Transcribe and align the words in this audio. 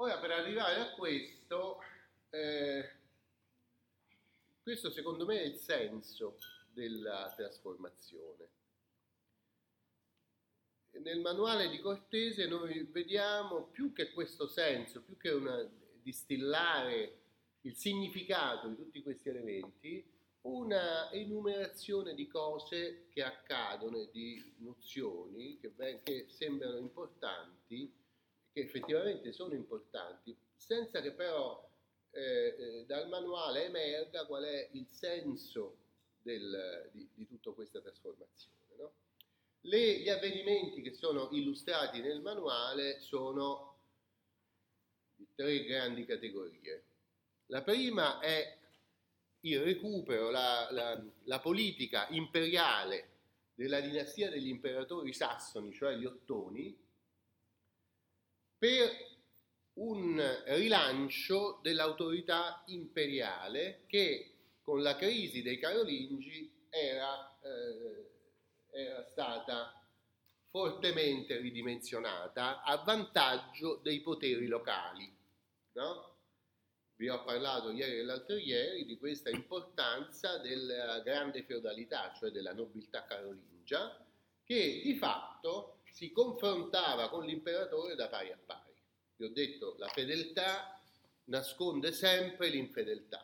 Ora, 0.00 0.16
per 0.16 0.30
arrivare 0.30 0.80
a 0.80 0.90
questo, 0.92 1.78
eh, 2.30 2.90
questo 4.62 4.88
secondo 4.88 5.26
me 5.26 5.42
è 5.42 5.44
il 5.44 5.56
senso 5.56 6.38
della 6.72 7.30
trasformazione. 7.36 8.48
Nel 10.92 11.20
manuale 11.20 11.68
di 11.68 11.80
Cortese 11.80 12.46
noi 12.46 12.84
vediamo 12.84 13.64
più 13.64 13.92
che 13.92 14.12
questo 14.12 14.48
senso, 14.48 15.02
più 15.02 15.18
che 15.18 15.32
una, 15.32 15.70
distillare 16.00 17.18
il 17.60 17.76
significato 17.76 18.68
di 18.68 18.76
tutti 18.76 19.02
questi 19.02 19.28
elementi, 19.28 20.02
una 20.42 21.12
enumerazione 21.12 22.14
di 22.14 22.26
cose 22.26 23.08
che 23.10 23.22
accadono 23.22 23.98
e 23.98 24.08
di 24.10 24.54
nozioni 24.60 25.58
che, 25.60 26.00
che 26.02 26.24
sembrano 26.30 26.78
importanti, 26.78 27.99
che 28.60 28.66
effettivamente 28.66 29.32
sono 29.32 29.54
importanti, 29.54 30.36
senza 30.54 31.00
che 31.00 31.12
però 31.12 31.68
eh, 32.10 32.56
eh, 32.58 32.84
dal 32.86 33.08
manuale 33.08 33.66
emerga 33.66 34.26
qual 34.26 34.44
è 34.44 34.68
il 34.72 34.86
senso 34.90 35.76
del, 36.22 36.90
di, 36.92 37.08
di, 37.14 37.26
tutta 37.26 37.52
questa 37.52 37.80
trasformazione. 37.80 38.56
No? 38.76 38.92
Le, 39.62 40.00
gli 40.00 40.08
avvenimenti 40.08 40.82
che 40.82 40.92
sono 40.92 41.28
illustrati 41.32 42.00
nel 42.00 42.20
manuale 42.20 43.00
sono 43.00 43.78
di 45.14 45.26
tre 45.34 45.64
grandi 45.64 46.04
categorie. 46.04 46.84
La 47.46 47.62
prima 47.62 48.20
è 48.20 48.58
il 49.40 49.60
recupero, 49.60 50.30
la, 50.30 50.68
la, 50.70 51.02
la 51.24 51.40
politica 51.40 52.06
imperiale 52.10 53.08
della 53.54 53.80
dinastia 53.80 54.30
degli 54.30 54.48
imperatori 54.48 55.12
sassoni, 55.12 55.72
cioè 55.72 55.96
gli 55.96 56.04
ottoni, 56.04 56.78
per 58.60 59.08
un 59.74 60.22
rilancio 60.48 61.60
dell'autorità 61.62 62.62
imperiale 62.66 63.84
che 63.86 64.34
con 64.60 64.82
la 64.82 64.96
crisi 64.96 65.40
dei 65.40 65.58
Carolingi 65.58 66.66
era, 66.68 67.38
eh, 67.40 68.78
era 68.78 69.02
stata 69.04 69.82
fortemente 70.50 71.38
ridimensionata 71.38 72.62
a 72.62 72.76
vantaggio 72.84 73.80
dei 73.82 74.00
poteri 74.02 74.46
locali. 74.46 75.10
No? 75.72 76.16
Vi 76.96 77.08
ho 77.08 77.24
parlato 77.24 77.70
ieri 77.70 78.00
e 78.00 78.02
l'altro 78.02 78.36
ieri 78.36 78.84
di 78.84 78.98
questa 78.98 79.30
importanza 79.30 80.36
della 80.36 81.00
grande 81.00 81.44
feudalità, 81.44 82.12
cioè 82.12 82.30
della 82.30 82.52
nobiltà 82.52 83.04
carolingia, 83.04 84.04
che 84.44 84.82
di 84.84 84.94
fatto 84.96 85.80
si 85.90 86.12
confrontava 86.12 87.08
con 87.08 87.24
l'imperatore 87.24 87.94
da 87.94 88.08
pari 88.08 88.32
a 88.32 88.38
pari. 88.44 88.59
Vi 89.20 89.26
ho 89.26 89.32
detto, 89.32 89.74
la 89.76 89.88
fedeltà 89.88 90.80
nasconde 91.24 91.92
sempre 91.92 92.48
l'infedeltà, 92.48 93.22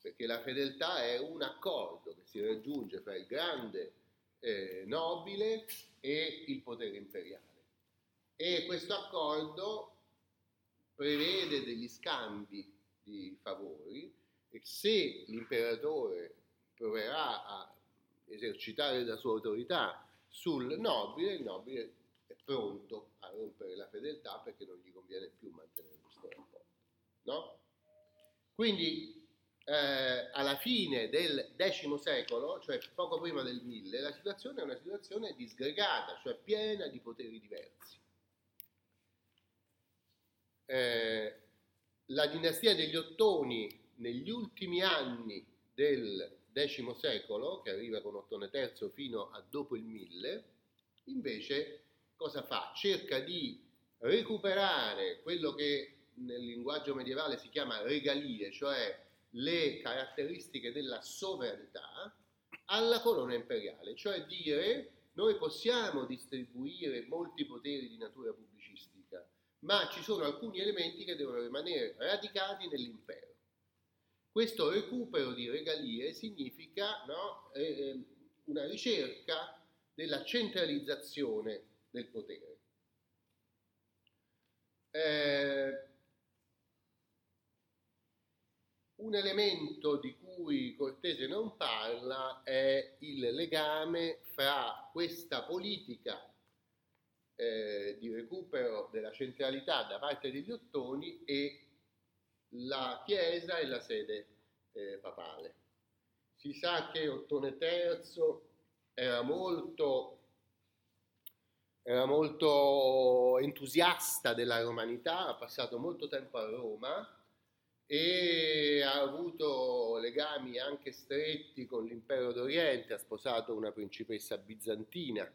perché 0.00 0.26
la 0.26 0.42
fedeltà 0.42 1.04
è 1.04 1.20
un 1.20 1.40
accordo 1.40 2.12
che 2.16 2.24
si 2.24 2.44
raggiunge 2.44 2.98
fra 2.98 3.14
il 3.14 3.26
grande 3.26 3.92
eh, 4.40 4.82
nobile 4.86 5.66
e 6.00 6.42
il 6.48 6.62
potere 6.62 6.96
imperiale. 6.96 7.44
E 8.34 8.64
questo 8.66 8.92
accordo 8.94 9.92
prevede 10.96 11.62
degli 11.62 11.86
scambi 11.86 12.68
di 13.00 13.38
favori 13.40 14.12
e 14.50 14.60
se 14.64 15.22
l'imperatore 15.28 16.34
proverà 16.74 17.46
a 17.46 17.72
esercitare 18.26 19.04
la 19.04 19.14
sua 19.14 19.34
autorità 19.34 20.04
sul 20.28 20.76
nobile, 20.76 21.34
il 21.34 21.44
nobile 21.44 21.92
pronto 22.48 23.10
a 23.18 23.28
rompere 23.28 23.76
la 23.76 23.86
fedeltà 23.88 24.40
perché 24.42 24.64
non 24.64 24.80
gli 24.82 24.90
conviene 24.90 25.30
più 25.38 25.50
mantenere 25.50 25.98
questo 26.00 26.30
rapporto. 26.30 26.64
No? 27.24 27.58
Quindi 28.54 29.28
eh, 29.64 30.30
alla 30.32 30.56
fine 30.56 31.10
del 31.10 31.52
X 31.58 31.94
secolo, 31.96 32.58
cioè 32.60 32.78
poco 32.94 33.20
prima 33.20 33.42
del 33.42 33.60
1000, 33.62 34.00
la 34.00 34.14
situazione 34.14 34.62
è 34.62 34.64
una 34.64 34.78
situazione 34.78 35.34
disgregata, 35.36 36.18
cioè 36.22 36.36
piena 36.36 36.86
di 36.86 37.00
poteri 37.00 37.38
diversi. 37.38 37.98
Eh, 40.64 41.34
la 42.06 42.26
dinastia 42.28 42.74
degli 42.74 42.96
Ottoni 42.96 43.68
negli 43.96 44.30
ultimi 44.30 44.80
anni 44.80 45.44
del 45.74 46.38
X 46.54 46.94
secolo, 46.94 47.60
che 47.60 47.72
arriva 47.72 48.00
con 48.00 48.14
Ottone 48.14 48.48
III 48.50 48.88
fino 48.88 49.30
a 49.32 49.44
dopo 49.46 49.76
il 49.76 49.84
1000, 49.84 50.44
invece 51.04 51.82
cosa 52.18 52.42
fa? 52.42 52.72
Cerca 52.74 53.20
di 53.20 53.64
recuperare 53.98 55.22
quello 55.22 55.54
che 55.54 55.94
nel 56.14 56.44
linguaggio 56.44 56.94
medievale 56.94 57.38
si 57.38 57.48
chiama 57.48 57.80
regalie, 57.82 58.50
cioè 58.50 59.06
le 59.30 59.78
caratteristiche 59.80 60.72
della 60.72 61.00
sovranità 61.00 62.14
alla 62.66 63.00
corona 63.00 63.34
imperiale, 63.34 63.94
cioè 63.94 64.26
dire 64.26 65.10
noi 65.12 65.36
possiamo 65.36 66.04
distribuire 66.04 67.06
molti 67.06 67.46
poteri 67.46 67.88
di 67.88 67.96
natura 67.96 68.32
pubblicistica, 68.32 69.24
ma 69.60 69.88
ci 69.90 70.02
sono 70.02 70.24
alcuni 70.24 70.60
elementi 70.60 71.04
che 71.04 71.16
devono 71.16 71.40
rimanere 71.40 71.94
radicati 71.98 72.68
nell'impero. 72.68 73.26
Questo 74.30 74.70
recupero 74.70 75.32
di 75.32 75.48
regalie 75.48 76.12
significa 76.12 77.04
no, 77.06 77.52
eh, 77.54 77.62
eh 77.62 78.04
una 78.44 78.66
ricerca 78.66 79.60
della 79.92 80.24
centralizzazione 80.24 81.67
del 81.90 82.06
potere. 82.06 82.58
Eh, 84.90 85.88
Un 88.98 89.14
elemento 89.14 89.96
di 89.96 90.16
cui 90.18 90.74
Cortese 90.74 91.28
non 91.28 91.56
parla 91.56 92.42
è 92.42 92.96
il 92.98 93.32
legame 93.32 94.18
fra 94.32 94.88
questa 94.90 95.44
politica 95.44 96.20
eh, 97.36 97.96
di 98.00 98.12
recupero 98.12 98.88
della 98.90 99.12
centralità 99.12 99.84
da 99.84 100.00
parte 100.00 100.32
degli 100.32 100.50
ottoni 100.50 101.22
e 101.24 101.60
la 102.54 103.04
Chiesa 103.06 103.58
e 103.58 103.66
la 103.66 103.78
sede 103.78 104.26
eh, 104.72 104.98
papale. 105.00 105.54
Si 106.34 106.52
sa 106.54 106.90
che 106.90 107.06
Ottone 107.06 107.56
III 107.56 108.40
era 108.94 109.22
molto, 109.22 110.17
era 111.88 112.04
molto 112.04 113.38
entusiasta 113.38 114.34
della 114.34 114.60
romanità, 114.60 115.26
ha 115.26 115.34
passato 115.36 115.78
molto 115.78 116.06
tempo 116.06 116.36
a 116.36 116.44
Roma 116.44 117.24
e 117.86 118.82
ha 118.82 119.00
avuto 119.00 119.96
legami 119.96 120.58
anche 120.58 120.92
stretti 120.92 121.64
con 121.64 121.86
l'impero 121.86 122.32
d'Oriente, 122.32 122.92
ha 122.92 122.98
sposato 122.98 123.54
una 123.54 123.72
principessa 123.72 124.36
bizantina 124.36 125.26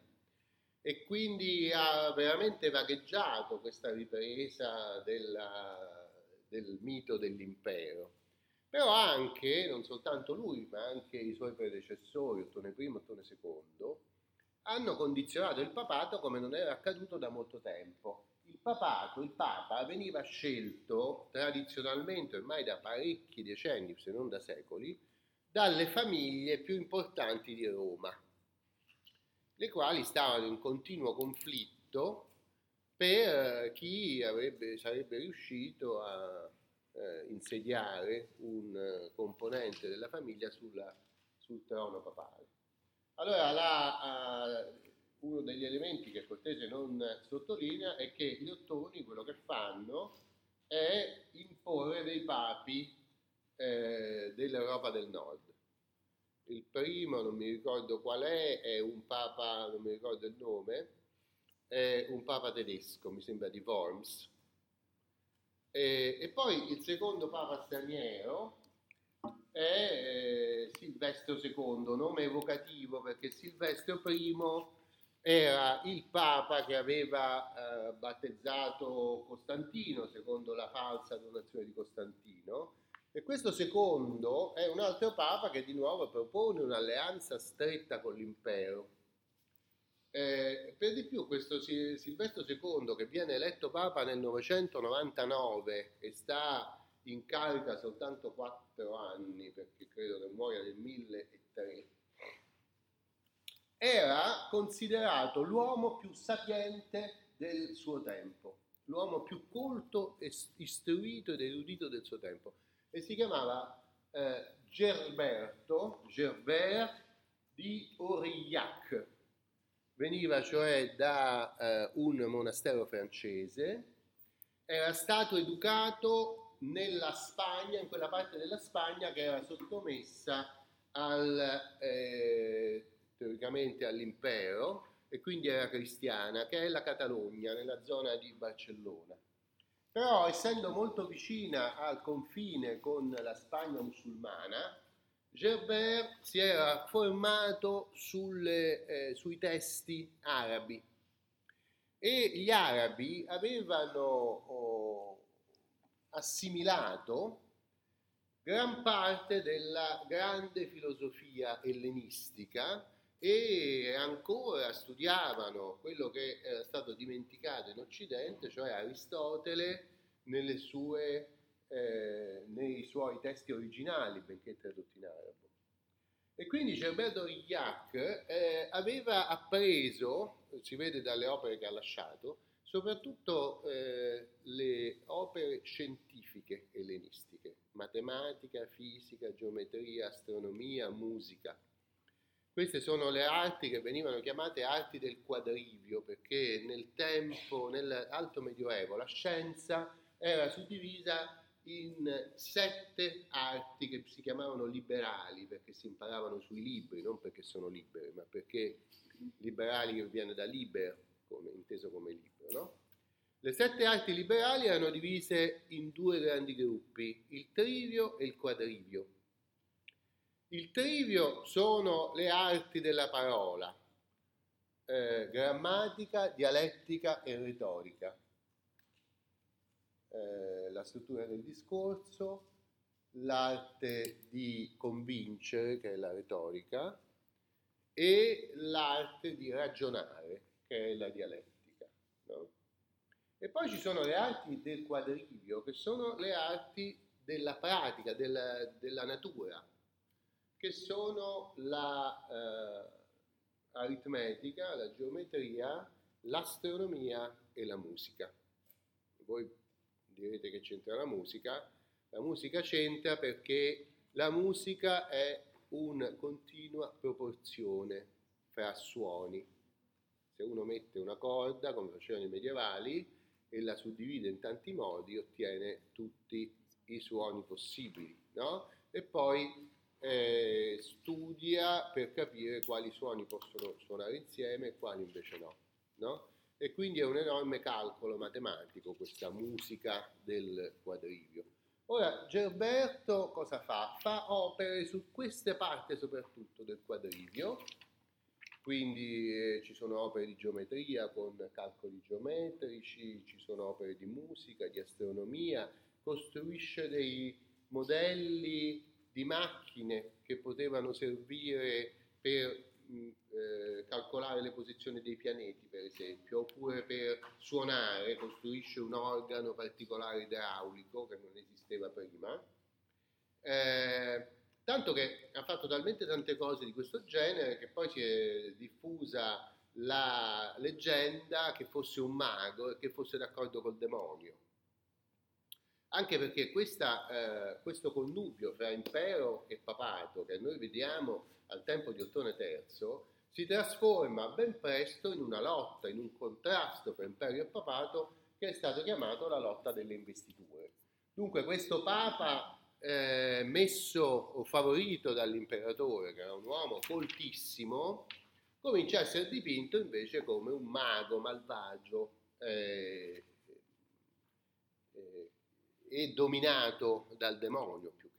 e 0.83 1.03
quindi 1.05 1.71
ha 1.73 2.13
veramente 2.13 2.69
vagheggiato 2.69 3.57
questa 3.57 3.91
ripresa 3.91 4.99
della, 4.99 6.07
del 6.47 6.77
mito 6.81 7.17
dell'impero. 7.17 8.11
Però 8.69 8.91
anche, 8.91 9.65
non 9.67 9.83
soltanto 9.83 10.35
lui, 10.35 10.67
ma 10.69 10.85
anche 10.85 11.17
i 11.17 11.33
suoi 11.33 11.53
predecessori, 11.53 12.41
Ottone 12.41 12.75
I 12.77 12.83
e 12.83 12.89
Ottone 12.89 13.21
II, 13.27 13.95
hanno 14.63 14.95
condizionato 14.95 15.61
il 15.61 15.71
papato 15.71 16.19
come 16.19 16.39
non 16.39 16.55
era 16.55 16.71
accaduto 16.71 17.17
da 17.17 17.29
molto 17.29 17.59
tempo 17.59 18.25
il 18.47 18.59
papato, 18.61 19.21
il 19.21 19.31
papa, 19.31 19.85
veniva 19.85 20.21
scelto 20.21 21.29
tradizionalmente 21.31 22.37
ormai 22.37 22.63
da 22.63 22.77
parecchi 22.77 23.43
decenni, 23.43 23.97
se 23.97 24.11
non 24.11 24.29
da 24.29 24.39
secoli, 24.39 24.97
dalle 25.49 25.87
famiglie 25.87 26.59
più 26.59 26.75
importanti 26.75 27.55
di 27.55 27.67
Roma, 27.67 28.11
le 29.55 29.69
quali 29.69 30.03
stavano 30.03 30.45
in 30.45 30.59
continuo 30.59 31.13
conflitto 31.13 32.29
per 32.95 33.71
chi 33.73 34.23
avrebbe, 34.23 34.77
sarebbe 34.77 35.17
riuscito 35.17 36.01
a 36.01 36.49
eh, 36.93 37.25
insediare 37.29 38.29
un 38.37 38.75
eh, 38.75 39.11
componente 39.13 39.89
della 39.89 40.09
famiglia 40.09 40.49
sulla, 40.49 40.93
sul 41.37 41.63
trono 41.65 42.01
papale. 42.01 42.47
Allora 43.15 43.51
la, 43.51 44.69
uh, 45.21 45.27
uno 45.27 45.41
degli 45.41 45.65
elementi 45.65 46.11
che 46.11 46.25
Cortese 46.25 46.67
non 46.67 46.99
sottolinea 47.27 47.95
è 47.95 48.11
che 48.13 48.37
gli 48.41 48.49
ottoni 48.49 49.03
quello 49.03 49.23
che 49.23 49.35
fanno 49.45 50.13
è 50.67 51.25
imporre 51.31 52.03
dei 52.03 52.21
papi 52.21 52.91
eh, 53.55 54.33
dell'Europa 54.35 54.89
del 54.89 55.07
Nord. 55.09 55.39
Il 56.45 56.63
primo, 56.69 57.21
non 57.21 57.35
mi 57.35 57.49
ricordo 57.49 58.01
qual 58.01 58.21
è, 58.23 58.59
è 58.61 58.79
un 58.79 59.05
papa, 59.05 59.67
non 59.67 59.81
mi 59.81 59.91
ricordo 59.91 60.25
il 60.25 60.35
nome, 60.37 60.87
è 61.67 62.07
un 62.09 62.23
papa 62.23 62.51
tedesco, 62.51 63.11
mi 63.11 63.21
sembra 63.21 63.47
di 63.49 63.61
Worms. 63.63 64.29
E, 65.71 66.17
e 66.19 66.29
poi 66.29 66.71
il 66.71 66.83
secondo 66.83 67.29
papa 67.29 67.63
straniero 67.65 68.57
è 69.53 69.61
eh, 69.61 70.71
Silvestro 70.77 71.35
II, 71.35 71.95
nome 71.95 72.23
evocativo 72.23 73.01
perché 73.01 73.29
Silvestro 73.29 74.01
I 74.05 74.35
era 75.21 75.79
il 75.85 76.03
Papa 76.09 76.65
che 76.65 76.75
aveva 76.75 77.53
eh, 77.53 77.93
battezzato 77.93 79.25
Costantino, 79.27 80.07
secondo 80.07 80.53
la 80.53 80.69
falsa 80.69 81.15
donazione 81.17 81.65
di 81.65 81.73
Costantino, 81.73 82.73
e 83.11 83.21
questo 83.23 83.51
secondo 83.51 84.55
è 84.55 84.67
un 84.67 84.79
altro 84.79 85.13
Papa 85.13 85.51
che 85.51 85.63
di 85.63 85.73
nuovo 85.73 86.09
propone 86.09 86.61
un'alleanza 86.61 87.37
stretta 87.37 88.01
con 88.01 88.15
l'impero. 88.15 88.89
Eh, 90.09 90.75
per 90.77 90.93
di 90.93 91.05
più 91.05 91.25
questo 91.27 91.59
Silvestro 91.59 92.43
II 92.45 92.95
che 92.95 93.05
viene 93.05 93.33
eletto 93.33 93.69
Papa 93.69 94.03
nel 94.03 94.17
999 94.17 95.95
e 95.99 96.11
sta 96.11 96.82
in 97.03 97.25
carica 97.25 97.77
soltanto 97.77 98.31
quattro 98.31 98.95
anni, 98.95 99.51
perché 99.51 99.87
credo 99.87 100.19
che 100.19 100.29
muoia 100.33 100.61
nel 100.61 100.75
1003, 100.75 101.87
era 103.77 104.47
considerato 104.49 105.41
l'uomo 105.41 105.97
più 105.97 106.13
sapiente 106.13 107.31
del 107.35 107.75
suo 107.75 108.01
tempo, 108.01 108.59
l'uomo 108.85 109.23
più 109.23 109.49
colto, 109.49 110.17
istruito 110.57 111.33
ed 111.33 111.41
erudito 111.41 111.89
del 111.89 112.05
suo 112.05 112.17
tempo. 112.17 112.53
E 112.89 113.01
si 113.01 113.15
chiamava 113.15 113.83
eh, 114.11 114.53
Gerberto, 114.69 116.03
Gerbert 116.07 117.03
di 117.53 117.93
Aurillac. 117.97 119.07
Veniva 119.95 120.41
cioè 120.41 120.95
da 120.95 121.55
eh, 121.57 121.91
un 121.95 122.17
monastero 122.23 122.85
francese, 122.85 123.83
era 124.65 124.93
stato 124.93 125.35
educato 125.35 126.42
nella 126.71 127.13
Spagna, 127.13 127.79
in 127.79 127.87
quella 127.87 128.09
parte 128.09 128.37
della 128.37 128.57
Spagna 128.57 129.11
che 129.11 129.21
era 129.21 129.43
sottomessa 129.43 130.55
al 130.91 131.77
eh, 131.79 132.87
teoricamente 133.17 133.85
all'impero 133.85 134.87
e 135.09 135.19
quindi 135.19 135.47
era 135.47 135.69
cristiana, 135.69 136.47
che 136.47 136.59
è 136.59 136.67
la 136.67 136.81
Catalogna, 136.81 137.53
nella 137.53 137.83
zona 137.83 138.15
di 138.15 138.31
Barcellona. 138.33 139.15
Però 139.91 140.27
essendo 140.27 140.71
molto 140.71 141.05
vicina 141.05 141.75
al 141.75 142.01
confine 142.01 142.79
con 142.79 143.11
la 143.11 143.35
Spagna 143.35 143.81
musulmana, 143.81 144.75
Gerbert 145.29 146.21
si 146.21 146.39
era 146.39 146.85
formato 146.87 147.89
sulle, 147.93 148.85
eh, 148.85 149.15
sui 149.15 149.37
testi 149.37 150.11
arabi 150.21 150.83
e 151.97 152.31
gli 152.35 152.51
arabi 152.51 153.25
avevano 153.27 154.01
oh, 154.01 155.22
assimilato 156.13 157.41
gran 158.43 158.81
parte 158.83 159.41
della 159.41 160.03
grande 160.07 160.67
filosofia 160.67 161.61
ellenistica 161.63 162.85
e 163.17 163.93
ancora 163.95 164.73
studiavano 164.73 165.77
quello 165.79 166.09
che 166.09 166.41
era 166.43 166.63
stato 166.63 166.93
dimenticato 166.93 167.69
in 167.69 167.79
Occidente, 167.79 168.49
cioè 168.49 168.71
Aristotele 168.71 169.87
sue, 170.57 171.29
eh, 171.69 172.43
nei 172.47 172.83
suoi 172.83 173.19
testi 173.21 173.53
originali, 173.53 174.19
benché 174.19 174.57
tradotti 174.57 174.97
in 174.97 175.05
arabo. 175.05 175.35
E 176.35 176.47
quindi 176.47 176.75
Cerberto 176.75 177.23
Rigliac 177.23 178.25
eh, 178.27 178.67
aveva 178.71 179.27
appreso, 179.27 180.47
si 180.61 180.75
vede 180.75 181.01
dalle 181.01 181.27
opere 181.27 181.57
che 181.57 181.65
ha 181.65 181.71
lasciato, 181.71 182.39
soprattutto 182.73 183.61
eh, 183.69 184.29
le 184.41 185.01
opere 185.05 185.61
scientifiche 185.61 186.69
ellenistiche, 186.71 187.57
matematica, 187.73 188.65
fisica, 188.65 189.31
geometria, 189.35 190.07
astronomia, 190.07 190.89
musica. 190.89 191.55
Queste 192.51 192.81
sono 192.81 193.11
le 193.11 193.25
arti 193.25 193.69
che 193.69 193.79
venivano 193.79 194.19
chiamate 194.21 194.63
arti 194.63 194.97
del 194.97 195.21
quadrivio, 195.23 196.01
perché 196.01 196.63
nel 196.65 196.93
tempo, 196.95 197.69
nell'alto 197.69 198.41
medioevo, 198.41 198.95
la 198.95 199.05
scienza 199.05 199.95
era 200.17 200.49
suddivisa 200.49 201.45
in 201.65 202.31
sette 202.33 203.25
arti 203.29 203.87
che 203.87 204.03
si 204.07 204.23
chiamavano 204.23 204.65
liberali, 204.65 205.45
perché 205.45 205.73
si 205.73 205.85
imparavano 205.85 206.39
sui 206.39 206.63
libri, 206.63 207.03
non 207.03 207.19
perché 207.19 207.43
sono 207.43 207.67
liberi, 207.67 208.11
ma 208.15 208.23
perché 208.27 208.79
liberali 209.37 210.01
viene 210.07 210.33
da 210.33 210.45
liber, 210.45 210.97
come, 211.35 211.51
inteso 211.51 211.89
come 211.89 212.11
libro. 212.11 212.47
No? 212.51 212.73
Le 213.39 213.51
sette 213.51 213.83
arti 213.85 214.13
liberali 214.13 214.67
erano 214.67 214.89
divise 214.89 215.63
in 215.69 215.91
due 215.91 216.19
grandi 216.19 216.55
gruppi, 216.55 217.25
il 217.29 217.51
trivio 217.51 218.17
e 218.17 218.25
il 218.25 218.37
quadrivio. 218.37 219.07
Il 220.49 220.71
trivio 220.71 221.43
sono 221.45 222.13
le 222.15 222.29
arti 222.29 222.79
della 222.79 223.09
parola, 223.09 223.75
eh, 224.85 225.29
grammatica, 225.31 226.29
dialettica 226.29 227.21
e 227.23 227.37
retorica. 227.37 228.17
Eh, 230.09 230.71
la 230.71 230.83
struttura 230.83 231.25
del 231.25 231.41
discorso, 231.41 232.49
l'arte 233.17 234.27
di 234.29 234.73
convincere, 234.77 235.79
che 235.79 235.93
è 235.93 235.95
la 235.95 236.13
retorica, 236.13 236.97
e 237.93 238.51
l'arte 238.55 239.35
di 239.35 239.51
ragionare, 239.51 240.41
che 240.73 240.91
è 240.91 240.95
la 240.95 241.09
dialettica. 241.09 241.87
No? 242.25 242.49
E 243.37 243.47
poi 243.49 243.69
ci 243.69 243.77
sono 243.77 244.01
le 244.01 244.15
arti 244.15 244.59
del 244.63 244.83
quadrivio, 244.87 245.61
che 245.61 245.73
sono 245.73 246.15
le 246.17 246.33
arti 246.33 246.97
della 247.23 247.53
pratica, 247.55 248.13
della, 248.13 248.65
della 248.79 249.05
natura 249.05 249.63
che 250.57 250.71
sono 250.71 251.53
la 251.57 252.25
eh, 252.27 253.01
la 253.73 254.93
geometria, 254.95 255.91
l'astronomia 256.21 257.35
e 257.53 257.65
la 257.65 257.75
musica. 257.75 258.33
Voi 259.25 259.49
direte 260.07 260.49
che 260.49 260.61
c'entra 260.61 260.95
la 260.95 261.05
musica. 261.05 261.69
La 262.09 262.21
musica 262.21 262.61
c'entra 262.61 263.17
perché 263.17 263.87
la 264.11 264.29
musica 264.29 265.09
è 265.09 265.43
una 265.69 266.13
continua 266.13 266.93
proporzione 266.99 268.07
fra 268.51 268.73
suoni. 268.73 269.45
Se 270.43 270.49
uno 270.49 270.65
mette 270.65 270.99
una 270.99 271.15
corda, 271.15 271.73
come 271.73 271.89
facevano 271.89 272.25
i 272.25 272.29
medievali, 272.29 273.09
e 273.47 273.61
la 273.61 273.75
suddivide 273.75 274.27
in 274.27 274.39
tanti 274.39 274.73
modi, 274.73 275.15
ottiene 275.15 275.83
tutti 275.93 276.53
i 276.87 276.99
suoni 276.99 277.41
possibili, 277.43 278.13
no? 278.33 278.67
E 278.91 279.03
poi 279.03 279.71
eh, 279.99 280.79
studia 280.81 281.89
per 281.93 282.11
capire 282.11 282.59
quali 282.65 282.91
suoni 282.91 283.23
possono 283.23 283.75
suonare 283.77 284.17
insieme 284.17 284.67
e 284.67 284.77
quali 284.77 285.03
invece 285.03 285.37
no, 285.37 285.55
no? 285.95 286.27
E 286.57 286.73
quindi 286.73 286.99
è 286.99 287.05
un 287.05 287.15
enorme 287.15 287.59
calcolo 287.59 288.17
matematico 288.17 288.95
questa 288.95 289.29
musica 289.29 290.05
del 290.19 290.79
quadrivio. 290.83 291.45
Ora, 291.85 292.25
Gerberto 292.27 293.31
cosa 293.31 293.61
fa? 293.61 293.95
Fa 293.99 294.33
opere 294.33 294.85
su 294.85 295.09
queste 295.11 295.55
parti 295.55 295.95
soprattutto 295.95 296.63
del 296.63 296.81
quadrivio, 296.85 297.63
quindi 298.63 299.35
eh, 299.35 299.61
ci 299.63 299.73
sono 299.73 299.99
opere 299.99 300.25
di 300.25 300.35
geometria 300.35 301.09
con 301.09 301.35
calcoli 301.51 302.01
geometrici, 302.01 303.21
ci 303.25 303.37
sono 303.39 303.67
opere 303.67 303.97
di 303.97 304.05
musica, 304.05 304.67
di 304.67 304.79
astronomia, 304.79 305.69
costruisce 306.01 306.87
dei 306.87 307.37
modelli 307.67 308.81
di 309.11 309.25
macchine 309.25 310.13
che 310.23 310.37
potevano 310.37 310.93
servire 310.93 311.93
per 312.21 312.71
mh, 312.87 313.09
eh, 313.31 313.85
calcolare 313.89 314.41
le 314.41 314.51
posizioni 314.51 315.01
dei 315.01 315.17
pianeti, 315.17 315.67
per 315.69 315.83
esempio, 315.83 316.39
oppure 316.39 316.83
per 316.83 317.19
suonare, 317.39 318.15
costruisce 318.15 318.79
un 318.79 318.93
organo 318.93 319.53
particolare 319.53 320.23
idraulico 320.23 321.05
che 321.07 321.17
non 321.17 321.35
esisteva 321.35 321.89
prima. 321.89 322.41
Eh, 323.41 324.27
tanto 324.63 324.93
che 324.93 325.29
ha 325.33 325.43
fatto 325.43 325.67
talmente 325.67 326.05
tante 326.05 326.37
cose 326.37 326.65
di 326.65 326.73
questo 326.73 327.03
genere 327.03 327.57
che 327.57 327.67
poi 327.67 327.89
si 327.89 328.01
è 328.01 328.53
diffusa 328.57 329.51
la 329.77 330.53
leggenda 330.57 331.51
che 331.51 331.65
fosse 331.65 331.99
un 331.99 332.11
mago 332.11 332.71
e 332.71 332.77
che 332.77 332.89
fosse 332.89 333.17
d'accordo 333.17 333.61
col 333.61 333.77
demonio 333.77 334.35
anche 335.95 336.17
perché 336.17 336.51
questa, 336.51 337.07
eh, 337.07 337.61
questo 337.61 337.91
connubio 337.91 338.53
fra 338.53 338.69
impero 338.69 339.45
e 339.47 339.59
papato 339.63 340.25
che 340.25 340.37
noi 340.39 340.57
vediamo 340.57 341.25
al 341.47 341.63
tempo 341.63 341.91
di 341.91 342.01
Ottone 342.01 342.35
III 342.37 342.65
si 343.29 343.45
trasforma 343.45 344.29
ben 344.29 344.59
presto 344.59 345.11
in 345.11 345.21
una 345.21 345.41
lotta, 345.41 345.89
in 345.89 345.99
un 345.99 346.15
contrasto 346.17 346.93
fra 346.93 347.05
imperio 347.05 347.43
e 347.43 347.45
papato 347.45 348.15
che 348.37 348.49
è 348.49 348.53
stato 348.53 348.83
chiamato 348.83 349.27
la 349.27 349.39
lotta 349.39 349.71
delle 349.71 349.93
investiture. 349.93 350.71
Dunque 351.13 351.43
questo 351.43 351.83
papa 351.83 352.59
eh, 352.85 353.43
messo 353.45 354.03
o 354.03 354.43
favorito 354.43 355.13
dall'imperatore, 355.13 356.13
che 356.13 356.21
era 356.21 356.33
un 356.33 356.43
uomo 356.43 356.79
coltissimo, 356.85 358.07
comincia 358.59 358.99
a 358.99 359.01
essere 359.03 359.29
dipinto 359.29 359.77
invece 359.77 360.23
come 360.25 360.51
un 360.51 360.65
mago 360.65 361.19
malvagio 361.19 362.11
eh, 362.39 363.23
e 365.87 366.13
dominato 366.13 367.07
dal 367.17 367.37
demonio 367.37 367.93
più 367.95 368.09